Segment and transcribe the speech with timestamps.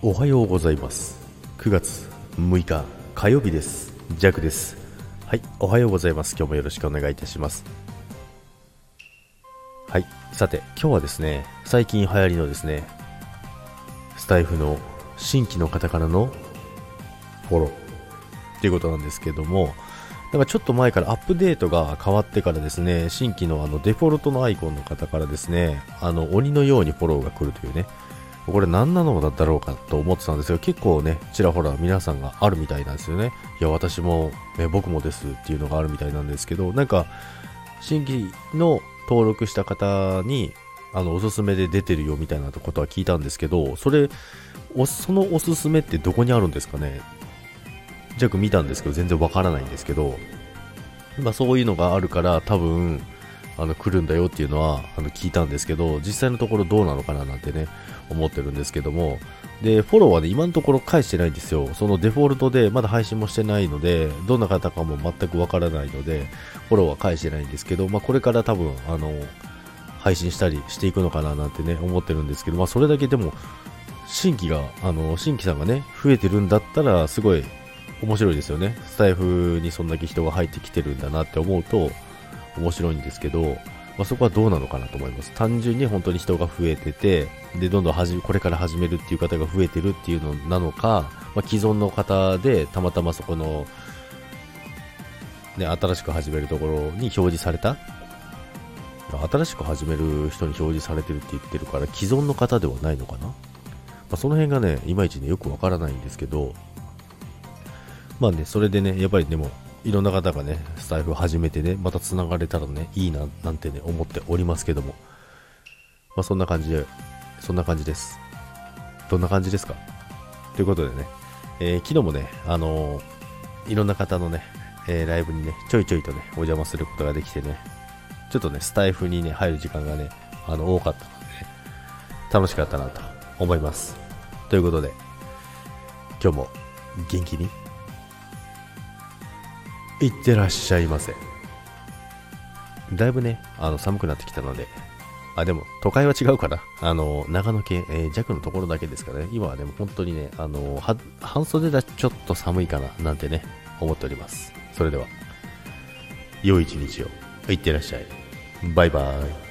[0.00, 1.18] おはようございます。
[1.58, 2.84] 9月6日
[3.16, 3.92] 火曜日です。
[4.16, 4.76] ジャックです。
[5.26, 6.36] はいおはようございます。
[6.38, 7.64] 今日もよろしくお願いいたします。
[9.88, 12.84] はいさて今日はですね最近流行りのですね
[14.16, 14.78] スタイフの
[15.16, 16.26] 新規の方からの
[17.48, 19.74] フォローということなんですけども
[20.32, 27.86] なんかちょっと前からアップデートが変わってからですね、新規のあのデフォルトのアイコンの方からですね、あの鬼のようにフォローが来るというね、
[28.52, 33.32] これ何なのだろうかと思ってたんですが、結構ね、ちらほら皆さんがあるみたいなんですよね。
[33.60, 37.06] いや、私も、ね、僕もですっていうのがあるみたいなんですけど、なんか、
[37.80, 40.52] 新規の登録した方に、
[40.94, 44.08] あの、おすすめで出てるよみたいなことは聞いたんですけど、それ、
[44.86, 47.00] そのおすすめってどこにあるんですかね？
[48.18, 50.18] 弱見たんですけど、全然わからないんですけど、
[51.20, 53.02] まあそういうのがあるから多分、
[53.58, 57.66] あの来るんだよっていうのはあの聞いたんですけど実際のところどうなのかななんてね
[58.08, 59.18] 思ってるんですけども。
[59.62, 61.68] でフォローはね今のところ返してないんですよ。
[61.74, 66.28] そのデフォルトでまだ配信もしてないのでどんな方かも全くわからないので
[66.68, 69.12] フォローは返してないんですけど、まあ、これから多分あの
[69.98, 73.32] 配信したりしていくのかななんてね思ってるんですけど、まあ、それだけでも
[74.06, 77.44] 新規があの新規さんがね増えてるんだったらすごい
[78.00, 78.76] 面白いですよね。
[78.86, 81.90] スタイフにそんだけ人が入ってきてるんだなって思うと
[82.58, 83.42] 面白いんですけど、
[83.96, 85.32] まあ、そこはどうなのかなと思います。
[85.32, 87.28] 単純に本当に人が増えてて、
[87.58, 93.66] で、どんどんはじこれから始めるっていう方が増えてるっていうのなのか、まあ、既存の方でたまたまそこの、
[95.56, 97.76] ね、新しく始めるところに表示された。
[99.32, 103.34] 新しく始める人に表示されてるって言ってるから既存の方ではないのかな、ま
[104.12, 106.54] あ、その辺がねいまいちねよくわからないんですけど。
[108.20, 109.50] まあねそれでねやっぱりでも
[109.84, 114.94] いろんな方がね、スタイフを始めてね、また繋がれたらね、いいな、なんてね、思っておりますけども。
[116.16, 116.84] まあ、そんな感じで、
[117.40, 118.18] そんな感じです。
[119.08, 119.74] どんな感じですか？
[120.56, 121.06] ということでね、
[121.60, 124.42] えー、昨日もね、あのー、いろんな方のね、
[124.88, 127.56] えー、ライブにね、ちょいちょいとね、お邪魔することができてね、
[128.30, 130.10] ちょっとね、スタイフにね、入る時間がね、
[130.46, 131.30] あの、多かったので、ね、
[132.32, 133.00] 楽しかったなと
[133.38, 133.96] 思います。
[134.50, 134.92] ということで、
[136.22, 136.48] 今日も
[137.10, 137.48] 元気に
[140.00, 141.14] いってらっしゃいませ。
[142.92, 144.66] だいぶね、あの寒くなってきたので、
[145.36, 146.60] あ、でも都会は違うかな。
[146.80, 150.82] あの、長野県、えー、弱のところだけですからね、今はでも本当にね、あの、
[151.20, 153.44] 半袖だちょっと寒いかな、なんてね、
[153.80, 154.52] 思っております。
[154.72, 155.06] それでは、
[156.42, 157.06] 良い一日を。
[157.48, 158.06] いってらっしゃい。
[158.74, 159.47] バイバイ。